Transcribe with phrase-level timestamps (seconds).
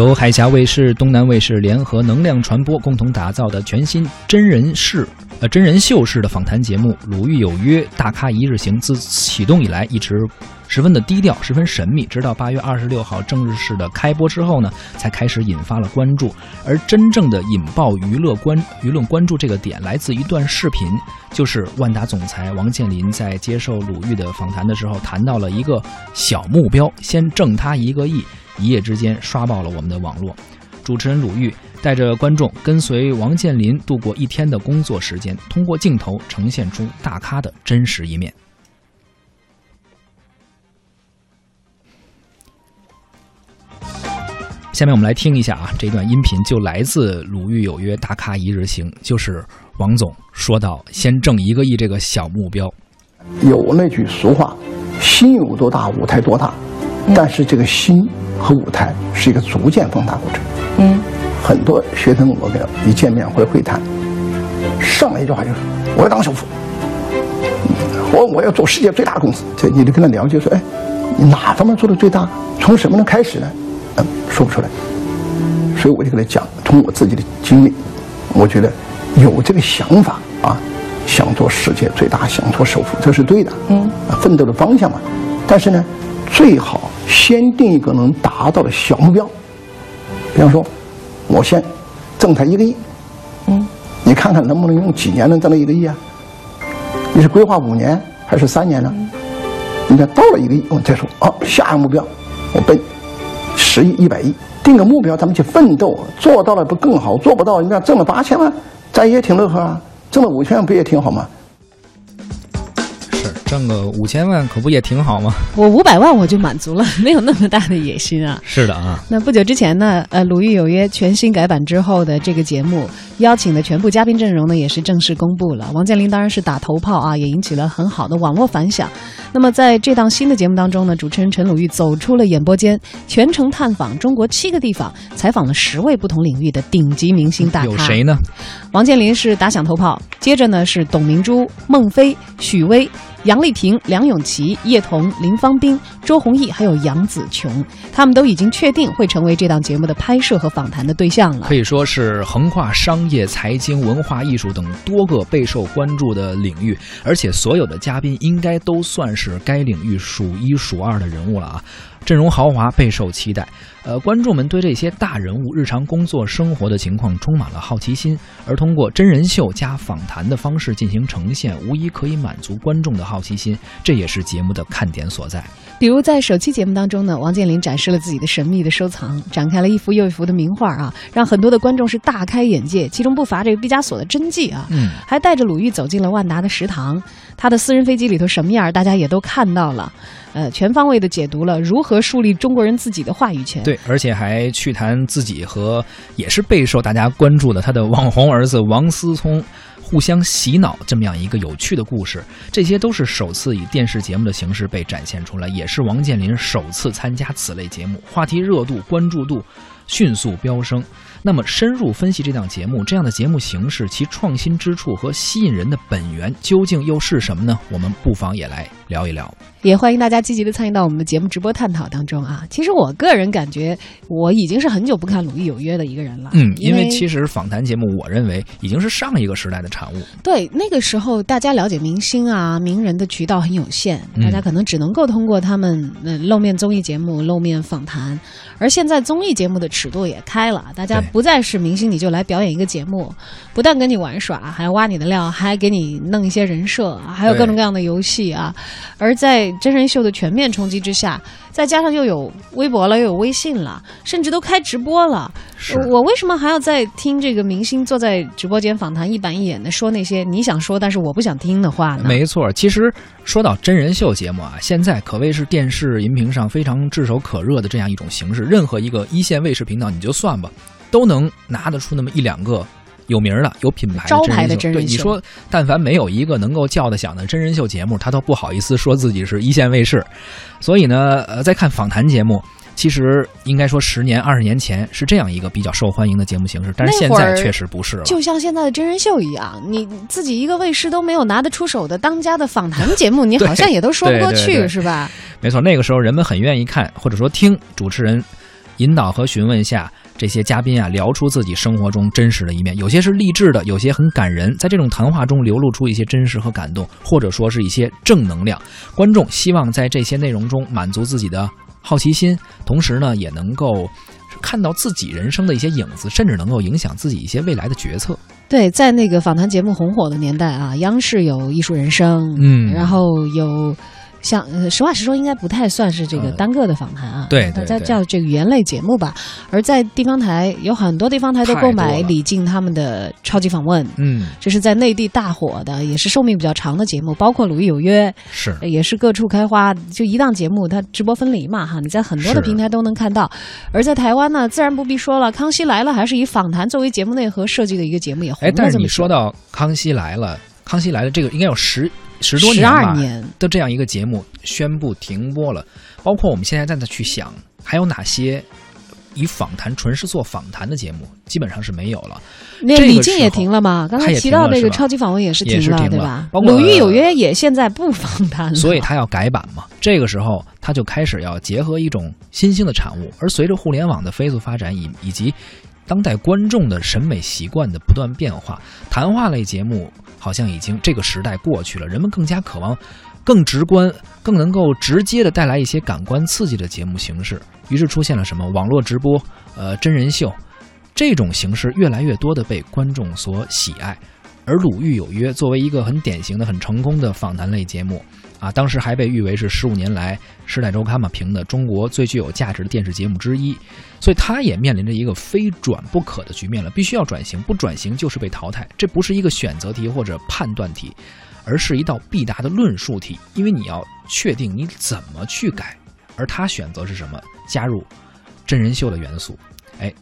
[0.00, 5.06] 由海峡卫视、东南卫视联合能量传播共同打造的全新真人式、
[5.40, 10.16] 呃真人秀式的访谈节目《鲁豫有约·大咖一日行》，自启动以来一直
[10.68, 12.06] 十分的低调，十分神秘。
[12.06, 16.34] 直到八月二十六号正式的开播之后呢，才开始引发了关注。
[16.64, 20.88] 而真正的引爆娱乐关舆论关注这个点，来自一段视频，
[21.30, 25.78] 就是万达总裁王健林在接受鲁豫的访谈的时候，谈到了一个
[26.14, 28.24] 小目标，先挣他一个亿。
[28.60, 30.34] 一夜之间刷爆了我们的网络。
[30.82, 38.32] 主持人鲁豫带着观众跟随王健林度过一天的工作时间，通过镜头呈现出大咖的真实一面。
[44.72, 49.44] 下面我们来听一下啊，这段音频就来自《鲁豫有约·大咖一日行》，就是
[49.78, 52.72] 王总说到“先挣一个亿”这个小目标。
[53.42, 54.56] 有那句俗话
[54.98, 56.54] ：“心有多大，舞台多大。”
[57.14, 58.08] 但是这个心。
[58.40, 60.40] 和舞台是一个逐渐放大过程。
[60.78, 60.98] 嗯，
[61.44, 63.80] 很多学生我跟一见面或者会谈，
[64.80, 65.56] 上来一句话就是
[65.94, 66.46] 我要当首富，
[68.12, 69.44] 我我要做世界最大公司。
[69.56, 70.60] 这你就跟他聊，就说哎，
[71.18, 72.26] 你哪方面做的最大？
[72.58, 73.46] 从什么能开始呢？
[73.96, 74.68] 嗯，说不出来。
[75.76, 77.72] 所以我就跟他讲，从我自己的经历，
[78.34, 78.70] 我觉得
[79.16, 80.56] 有这个想法啊，
[81.06, 83.50] 想做世界最大，想做首富，这是对的。
[83.68, 84.98] 嗯，奋斗的方向嘛。
[85.46, 85.84] 但是呢，
[86.26, 86.90] 最好。
[87.06, 89.24] 先定一个能达到的小目标，
[90.34, 90.64] 比方说，
[91.28, 91.62] 我先
[92.18, 92.74] 挣他一个亿，
[93.46, 93.64] 嗯，
[94.02, 95.94] 你看看能不能用几年能挣到一个亿啊？
[97.12, 98.92] 你是规划五年还是三年呢？
[99.86, 102.04] 你看到了一个亿，我们再说，哦，下一个目标，
[102.52, 102.78] 我奔
[103.56, 104.34] 十亿、一百亿，
[104.64, 107.16] 定个目标，咱们去奋斗，做到了不更好？
[107.18, 108.52] 做不到，你看挣了八千万，
[108.92, 111.28] 咱也挺乐呵啊，挣了五千万不也挺好吗？
[113.50, 115.32] 挣个五千万可不也挺好吗？
[115.56, 118.40] 我五百万我就满足了， 没有那么大的野心啊。
[118.44, 119.02] 是的啊。
[119.08, 125.68] 那不久之前呢，呃，《鲁豫有约》全新改版之后的这个节目，邀请的全部嘉宾阵容呢也是正式公布了。
[125.74, 128.88] 王健林当然是打头炮啊，也引起了很好的网络反响。
[129.32, 132.78] 那么在这档新的节目当中呢，主持人陈鲁豫走出了演播间，
[133.08, 137.66] 全程探访中国七个地方，采访了十位不同领域的顶级明星大咖。
[137.66, 138.16] 有谁呢？
[138.70, 142.88] 王健林是打响头炮，接着呢是董明珠、孟非、许巍。
[143.24, 151.46] 杨丽萍、梁咏琪、叶童、林芳斌、周鸿祎，还有杨紫琼，他们都已经确定会成为这档节目的拍摄和访谈的对象了。
[151.46, 161.64] 可以说是横跨商业、财经、文化艺术等多个备受关注的领域，而且所有的嘉宾应该都算是该领域数一数二的人物了啊！
[162.04, 163.46] 阵容豪华，备受期待。
[163.82, 175.42] 呃，观众们对这些大人物日常工作生活的情况充满了好奇心，而通过真人秀加访谈的方式进行呈现，无疑可以满足观众的好奇心，这也是节目的看点所在。
[175.78, 187.02] 比如在首期节目当中呢，王健林展示了自己的神秘的收藏，展开了一幅又一幅的名画啊，让很多的观众是大开眼界，其中不乏这个毕加索的真迹啊，嗯，还带着鲁豫走进了万达的食堂，
[187.34, 189.90] 他的私人飞机里头什么样，大家也都看到了。
[190.32, 193.64] 呃，全方位的解读了如何和树立中国人自己的话语权。
[193.64, 195.84] 对，而且还去谈自己和
[196.14, 199.42] 也是备受大家关注的他的网红儿子王思聪
[199.82, 202.22] 互相洗脑这么样一个有趣的故事。
[202.52, 209.42] 这些都是首次以电视节目的形式被展现出来，也是王健林首次参加此类节目，话题热度、关注度
[209.90, 210.82] 迅速飙升。
[211.22, 217.58] 那么，深入分析这档节目，这样的节目形式，其创新之处和吸引人的本源究竟又是什么呢？
[217.70, 219.30] 我们不妨也来聊一聊。
[219.60, 222.46] 也欢迎大家积极的参与到我们的节目直播探讨当中啊！
[222.48, 223.76] 其实我个人感觉，
[224.08, 226.30] 我已经是很久不看《鲁豫有约》的一个人了。
[226.32, 229.96] 嗯，因为其实访谈节目，我认为已经是上一个时代的产物。
[230.22, 235.92] 对，那个时候大家了解明星啊、名人的渠道很有限，大家可能只能够通过他们
[236.26, 238.18] 露面综艺节目、露面访谈。
[238.56, 243.10] 而现在综艺节目的尺度也开了，大家不再是明星你就来表演一个节目，
[243.54, 248.54] 不但跟你玩耍，还挖你的料，还给你弄一些人设，还有各种各样的游戏啊。
[248.98, 251.18] 而在真人秀的全面冲击之下，
[251.50, 255.30] 再加上又有微博了，又有微信了，甚至都开直播了。
[255.90, 262.04] 我为什么还要再听这个明星坐在直播间访谈，一板一眼的说那些你想说但是我不想听的话呢？
[262.06, 262.92] 没错，其实
[263.24, 268.42] 说到真人秀节目啊，现在可谓是电视荧屏上非常炙手可热的这样一种形式。
[268.42, 270.50] 任何一个一线卫视频道，你就算吧，
[270.90, 272.66] 都能拿得出那么一两个。
[273.10, 275.20] 有名的、有品牌招牌的真人秀，对你说，
[275.50, 280.04] 但凡没有一个能够叫得响的真人秀节目，他都不好意思说自己是一线卫视。
[280.60, 282.40] 所以呢，呃，在看访谈节目，
[282.76, 288.04] 其实应该说十年、二十年前是这样一个比较受欢迎的节目形式，但是现在确实不是了。
[288.04, 295.10] 就像现在的真人秀一样，你自己一个卫视都没有拿得出手的当家的访谈节目，你好 像也都说不过去，是吧？
[295.40, 298.22] 没错，那个时候人们很愿意看或者说听主持人。
[298.76, 304.54] 引导和询问下，这些嘉宾啊聊出自己生活中真实的一面，有些是励志的，有些很感人。
[304.58, 308.60] 在这种谈话中流露出一些真实和感动，或者说是一些正能量。
[308.94, 311.48] 观众希望在这些内容中满足自己的
[311.80, 313.88] 好奇心，同时呢，也能够
[314.42, 318.14] 看到自己人生的一些影子，甚至能够影响自己一些未来的决策。
[318.46, 323.74] 对，在那个访谈节目红火的年代啊，央视有《艺术人生》，嗯，然后有。
[324.22, 327.26] 像呃，实话实说，应该不太算是这个单个的访谈啊。
[327.30, 329.14] 对，大家叫这个语言类节目吧。
[329.50, 333.86] 而在地方台，有很多地方台都购买李静他们的超级访问。
[333.96, 339.72] 嗯，这是在内地大火的，也是寿命比较长的节目，包括《鲁豫有约》是，也是各处开花。
[339.90, 343.30] 就一档节目，它直播分离嘛，哈，你在很多的平台都能看到。
[343.72, 348.48] 而在台湾呢，自然不必说了，《康熙来了》还是以访谈作为节目内核设计的一个节目，也红了。
[348.50, 350.34] 哎，但是你说到《康熙来了》，
[350.64, 351.90] 《康熙来了》这个应该有十。
[352.20, 352.94] 十多年吧
[353.38, 355.64] 的这样一个节目宣布停播了，
[356.02, 357.32] 包括我们现在在那去想，
[357.64, 358.42] 还有哪些
[359.14, 362.20] 以访谈纯是做访谈的节目，基本上是没有了。
[362.62, 363.88] 那李静也停了吗？
[363.90, 366.28] 刚才提到那个超级访问也是停了，对吧？
[366.32, 369.64] 鲁豫有约也现在不访谈了，所以他要改版嘛。
[369.80, 375.34] 这个时候他就开始要结合一种新兴的产物，而随着互联网的飞速发展以以及
[375.86, 379.90] 当代观众的审美习惯的不断变化，谈话类节目。
[380.20, 382.76] 好像已经这个时代过去了，人们更加渴望
[383.24, 387.40] 更直观、更能够直接的带来一些感官刺激的节目形式。
[387.70, 389.20] 于是出现了什么网络直播、
[389.56, 390.32] 呃真人秀
[390.94, 393.98] 这种形式，越来越多的被观众所喜爱。
[394.44, 398.04] 而《鲁豫有约》作为一个很典型的、很成功的访谈类节目。
[398.40, 400.16] 啊，当时还被誉为是十五年来
[400.46, 403.54] 《时代周刊》嘛评的中国最具有价值的电视节目之一，
[404.00, 408.66] 所以它也面临着一个非转不可的局面了，必须要转型，不转型就是被淘汰。
[408.78, 410.90] 这不是一个选择题或者判断题，
[411.44, 415.76] 而是一道必答的论述题，因为你要确定你怎么去改。
[416.16, 417.20] 而他选择是什么？
[417.46, 417.84] 加入
[418.46, 419.38] 真人秀的元素，
[419.78, 419.92] 哎。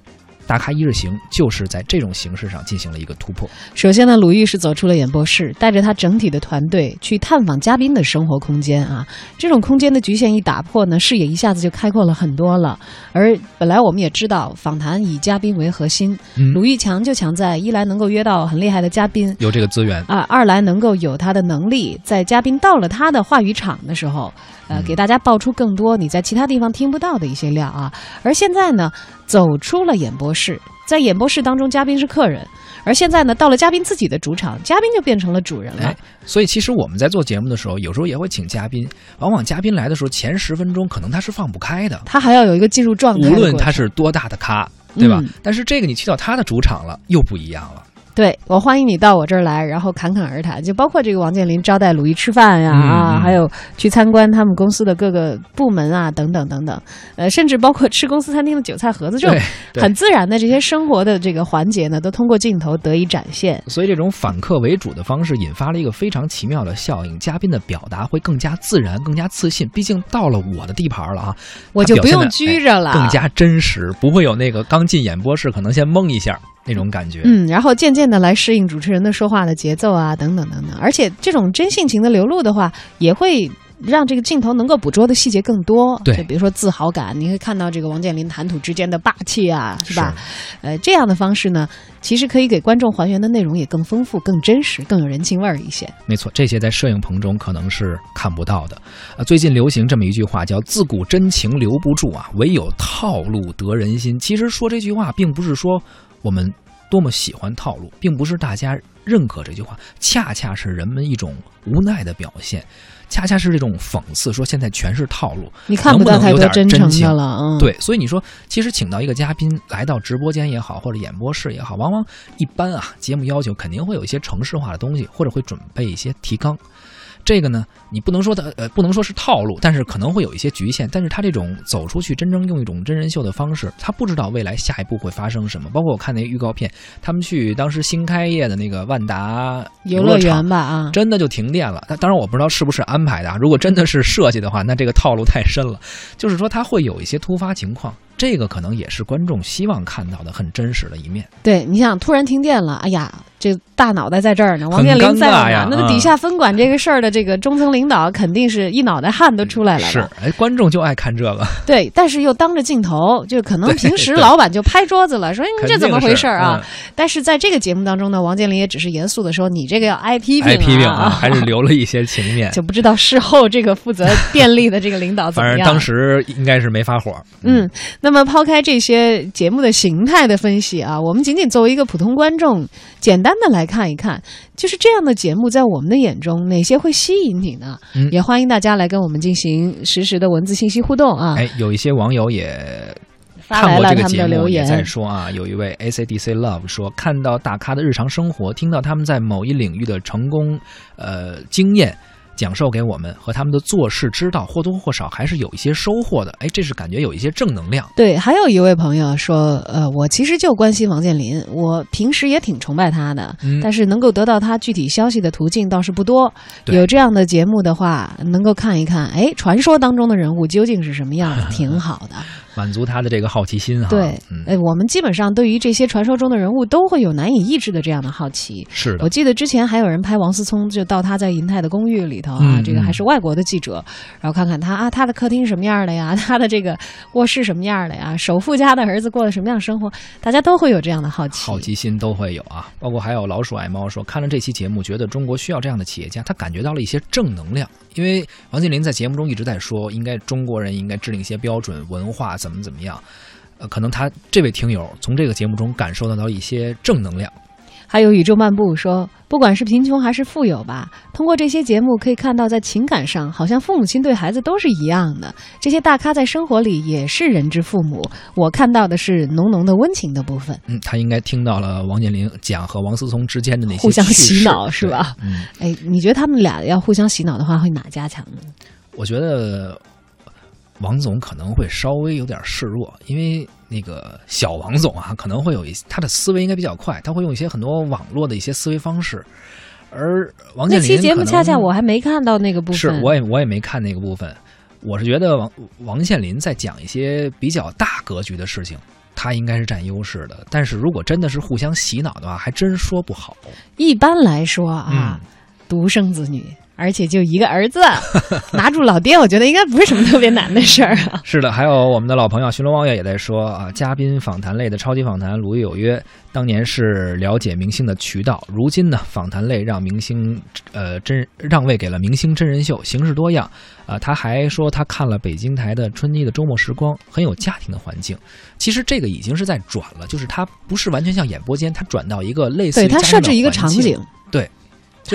[0.49, 3.49] 大咖一日行就是在这种形式上进行了一个突破。
[3.75, 9.06] 首先呢，鲁豫是走出了演播室，带着他整体的团队去探访嘉宾的生活空间啊。
[9.37, 12.79] 这种空间的局限一打破呢，视野一下子就开阔了很多了。
[13.12, 16.19] 而本来我们也知道，访谈以嘉宾为核心，
[16.55, 24.33] 鲁豫强就强在一来能够约到很厉害的嘉宾，有这个资源啊；二来能够有他的能力，在嘉宾到了他的话语场的时候。
[24.71, 27.91] 呃，给大家爆出更多你在其他地方听不到的一些料啊！
[28.23, 28.93] 而现在呢，
[29.28, 32.42] 走出了演播室，在演播室当中，嘉宾是客人；
[32.82, 35.94] 而现在呢，到了嘉宾自己的主场，嘉宾就变成了主人了。
[36.25, 38.88] 所以，其实我们在做节目的时候，有时候也会请嘉宾。
[39.19, 43.28] 往往嘉宾来的时候，前十分钟可能他是放不开的，他还要有一个进入状态。
[43.28, 44.66] 无论他是多大的咖，
[44.98, 45.22] 对吧？
[45.42, 47.84] 但是这个你去到他的主场了，又不一样了。
[48.19, 56.82] 对我欢迎你到我这儿来，然后侃侃而谈，就包括这个王健林招待鲁豫吃饭呀啊，还有去参观他们公司的各个部门啊等等等等，
[57.15, 59.41] 呃，甚至包括吃公司餐厅的韭菜盒子这种
[59.81, 63.62] 很自然的这些生活的这个环节呢，都通过镜头得以展现。
[63.69, 69.69] 所以这种反客为主的方式引发了一个非常奇妙的效应，嘉宾的表达会更加自然、更加自信。
[69.69, 71.37] 毕竟到了我的地盘了啊，
[71.73, 76.37] 我就不用拘着了，更加真实，不会有那个刚进演播室可能先懵一下。
[76.69, 83.50] 那种感觉，嗯，然后渐渐的来适应主持人的说话的节奏啊，等等等等，而且这种真性情的流露的话，也会。
[83.81, 90.17] 让这个镜头能够捕捉的细节更多，对，就比如说自豪感，你会看到这个王健林谈吐之间的霸气啊，是吧？
[90.62, 91.69] 呃，这样的方式呢，
[92.00, 95.88] 其实可以给观众还原的内容也更丰富、更真实、更有人情味儿一些。
[96.07, 98.76] 没错，这些在摄影棚中可能是看不到的。
[99.16, 104.19] 呃，最近流行这么一句话，叫“自古真情留不住啊，唯有套路得人心”。
[104.21, 105.81] 其实说这句话，并不是说
[106.23, 106.52] 我们
[106.90, 111.35] 多么喜欢套路，并不是大家认可这句话，恰恰是人们一种
[111.66, 112.64] 无奈的表现。
[113.11, 117.38] 恰恰是这种讽刺，说现在全是套路，你看不到太多真诚的了。
[117.40, 122.04] 嗯，对，所以你说，其实请到一个嘉宾来到直播间也好，或者演播室也好，往往
[122.37, 126.54] 一般啊，节目要求肯定会有一些程式化的东西，或者会准备一些提纲。
[127.28, 130.88] 这个呢，你不能说它呃，不能说是套路，但是可能会有一些局限。
[130.90, 135.68] 但是他这种走出去，真正用一种真人秀的方式，他不知道未来下一步会发生什么。
[135.68, 141.82] 包括我看那预告片，他们去当时新开业的那个万达游乐园吧，啊，真的就停电了。
[142.00, 145.78] 当然我不知道是不是安排的啊，如果真的是设计的话，那这个套路太深了。
[146.16, 147.94] 就是说他会有一些突发情况。
[148.16, 151.28] 这个可能也是观众希望看到的很真实的一面。
[151.40, 159.87] 对，你想突然停电了，哎呀，这大脑袋在这儿呢，王健林在呢，那底下分管这个事儿的这个中层领导肯定是一脑袋汗都出来了。
[159.87, 161.47] 是，哎，观众就爱看这个。
[161.64, 166.61] 对，但是又当着镜头，就可能 平时老板就拍桌子了，说你这怎么回事啊？
[166.97, 175.59] 但是在这个节目当中呢，王健林也只是严肃的说：“你这个要挨批评，挨批评啊， 还是留了一些情面。”就不知道事后这个负责电力的这个领导怎么样。
[175.59, 177.14] 反正当时应该是没发火。
[177.45, 178.09] 嗯，那。
[178.09, 182.66] 那么抛开这些节目的形态的分析啊，我们仅仅作为一个普通观众，
[183.00, 184.23] 简单的来看一看，
[184.56, 187.78] 就是这样的节目在我们的眼中哪些会吸引你呢？
[187.94, 191.35] 嗯也欢迎大家来跟我们进行实时的文字信息互动啊。
[191.37, 192.94] 哎，有一些网友也
[193.40, 200.58] 发看过来了他们这个节目，的留言，也在说啊，有一位 ACDC Love 说，看到大咖的日常生活，听到他们在某一领域的成功，
[200.97, 201.97] 呃，经验。
[202.38, 206.33] 讲授给我们和他们的做事之道，或多或少还是有一些收获的。
[206.38, 207.85] 哎，这是感觉有一些正能量。
[207.97, 216.33] 对，还有一位朋友说，呃，我其实就关心王健林，我平时也挺崇拜他的，嗯但是能够得到他具体消息的途径倒是不多。
[216.66, 222.14] 有这样的节目的话，能够看一看，哎，传说当中的人物究竟是什么样的， 挺好的。
[222.55, 223.88] 满足他的这个好奇心哈。
[223.88, 228.67] 对，嗯，哎，我们基本上对于这些传说中的人物都会有难以抑制的这样的好奇。
[228.71, 233.85] 是的我，记得之前还有人拍王思聪，就到他在银泰的公寓里头啊，嗯这个还是外国的记者，
[234.21, 236.76] 然后看看他啊，他的客厅什么样的呀，他的这个
[237.12, 239.90] 卧室什么样的呀，首富家的儿子过的什么样的生活，
[240.21, 241.45] 大家都会有这样的好奇。
[241.47, 242.69] 好奇心都会有啊。
[242.78, 247.69] 包括还有老鼠爱猫说，看了这期节目，觉得中国需要这样的企业家，他感觉到了一些正能量。
[247.95, 252.99] 因为王健林在节目中一直在说，应该中国人应该制定一些标准，文化怎么怎么样。
[253.59, 257.33] 呃，可能他这位听友从这个节目中感受得到一些正能量。
[257.90, 265.35] 还有宇宙漫步说，不管是贫穷还是富有吧，通过这些节目可以看到，在情感上，好像父母亲对孩子都是一样的。
[265.59, 268.02] 这些大咖在生活里也是人之父母。
[268.35, 270.55] 我看到的是浓浓的温情的部分。
[270.67, 275.17] 嗯，他应该听到了王健林讲和王思聪之间的那些互相洗脑是吧？
[275.23, 278.38] 嗯，哎，你觉得他们俩要互相洗脑的话，会哪家强呢？
[278.95, 279.81] 我觉得
[280.80, 289.25] 王总可能会稍微有点示弱，因为那个小王总啊，可能会有一他的思维应该比较快，他会用一些很多网络的一些思维方式，
[289.90, 292.78] 而王那健林期节目恰恰我还没看到那个部分。
[292.78, 294.35] 是我也我也没看那个部分，
[294.82, 295.50] 我是觉得王
[295.85, 298.78] 王健林在讲一些比较大格局的事情。
[299.20, 303.37] 他应该是占优势的，但是如果真的是互相洗脑的话，还真说不好。
[303.76, 305.28] 一般来说啊，嗯
[305.68, 306.44] 独生子女，
[306.78, 307.80] 而且就一个儿子，
[308.54, 311.20] 拿住老爹，我觉得应该不是什么特别难的事儿啊。
[311.25, 315.97] 是的，还有我们的老朋友寻龙王爷也在说啊，嘉宾访谈类的超级访谈《鲁豫有约》，
[316.30, 323.50] 当年是了解明星的渠道，如今呢，访谈类让明星呃真让位给了明星真人秀，形式多样。
[323.87, 328.14] 啊、他还说他看了北京台的春妮的周末时光，很有家庭的环境。
[328.58, 333.99] 其实这个已经是在转了，就是他不是完全像演播间，他转到一个类似于对他设置一个场景，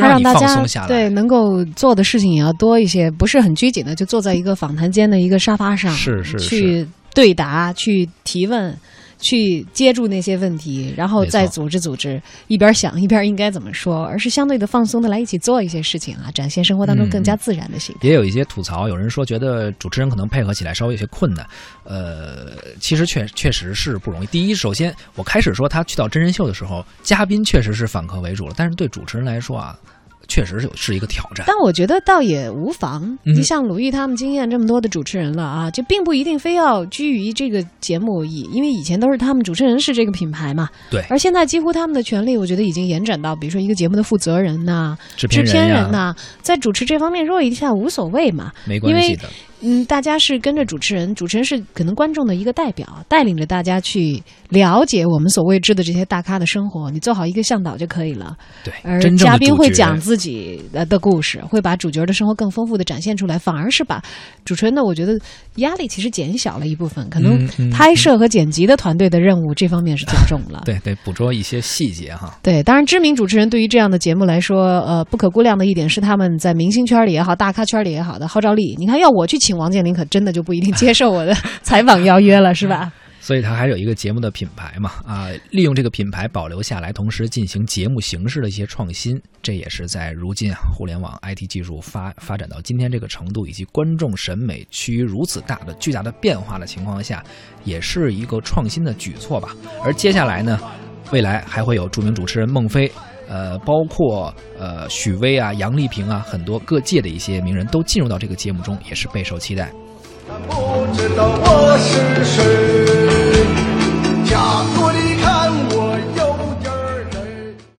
[0.01, 0.63] 他让你大家。
[0.87, 8.75] 对能够做的事情也要多一些，不是很拘谨的，就坐在一个访谈间的一个沙发上，是是去对答、去提问、
[9.23, 18.07] 去接住那些问题，然后再组织组织，一边想一边应该怎么说，而是相对的放松的来一起做一些事情啊，展现生活当中更加自然的形态。
[18.07, 21.47] 也有一些吐槽，有人说觉得主持人可能配合起来稍微有些困难，
[21.85, 24.27] 呃，其实确确实是不容易。
[24.27, 29.79] 第一，首先我开始说他去到真人秀的时候，嘉宾确实是反客为主了，但是对主持人来说啊，
[30.27, 31.45] 确实是有是一个挑战。
[31.47, 33.03] 但我觉得倒也无妨。
[33.25, 40.69] 嗯你像鲁豫他们经验这么多的主持人了啊，就并不一定非要居于这个节目以，因为以前都是他们主持人是这个品牌嘛。
[40.89, 48.51] 对而现在几乎他们的权利，我觉得已经延展到，比如说一个节目的负责人呐、制制片人呐、在主持这方面弱一下无所谓嘛。
[48.65, 49.29] 没关系的，
[49.63, 56.91] 嗯，大家是跟着主持人，主持人是可能观众的一个代表，带领着大家去了解我们所未知的这些大咖的生活。
[56.91, 58.35] 你做好一个向导就可以了。
[58.63, 64.01] 对，而嘉宾会讲自己的的故事，会把主角的生活更丰富的展现出来，反而是把
[64.43, 65.17] 主持人的我觉得
[65.55, 70.61] 压力其实减小了一部分，可能拍摄和剪辑的团队的任务这方面是加重了。
[70.65, 72.37] 对得，捕捉一些细节哈。
[72.43, 78.75] 对，当然，知名主持人对于这样的节目来说，呃，不可估量的一点是他们在明星圈里也好，大咖圈里也好的号召力。
[78.77, 81.33] 你看，要我去请王健林，可真的就不一定接受我的
[81.63, 82.91] 采访邀约了，是吧？
[83.21, 97.23] 所以它还有一个节目的品牌嘛，啊，利用这个品牌保留下来，同时进行节目形式的一些创新，这也是在如今啊互联网 IT 技术发发展到今天这个程度，以及观众审美趋于如此大的巨大的变化的情况下，
[97.63, 99.55] 也是一个创新的举措吧。
[99.85, 100.59] 而接下来呢，
[101.11, 102.91] 未来还会有著名主持人孟非。
[103.33, 109.71] 呃，包括呃许巍啊、杨丽萍啊，很多各界的一些名人都进入到这个节目中，也是备受期待。
[110.47, 112.82] 不知道我是谁。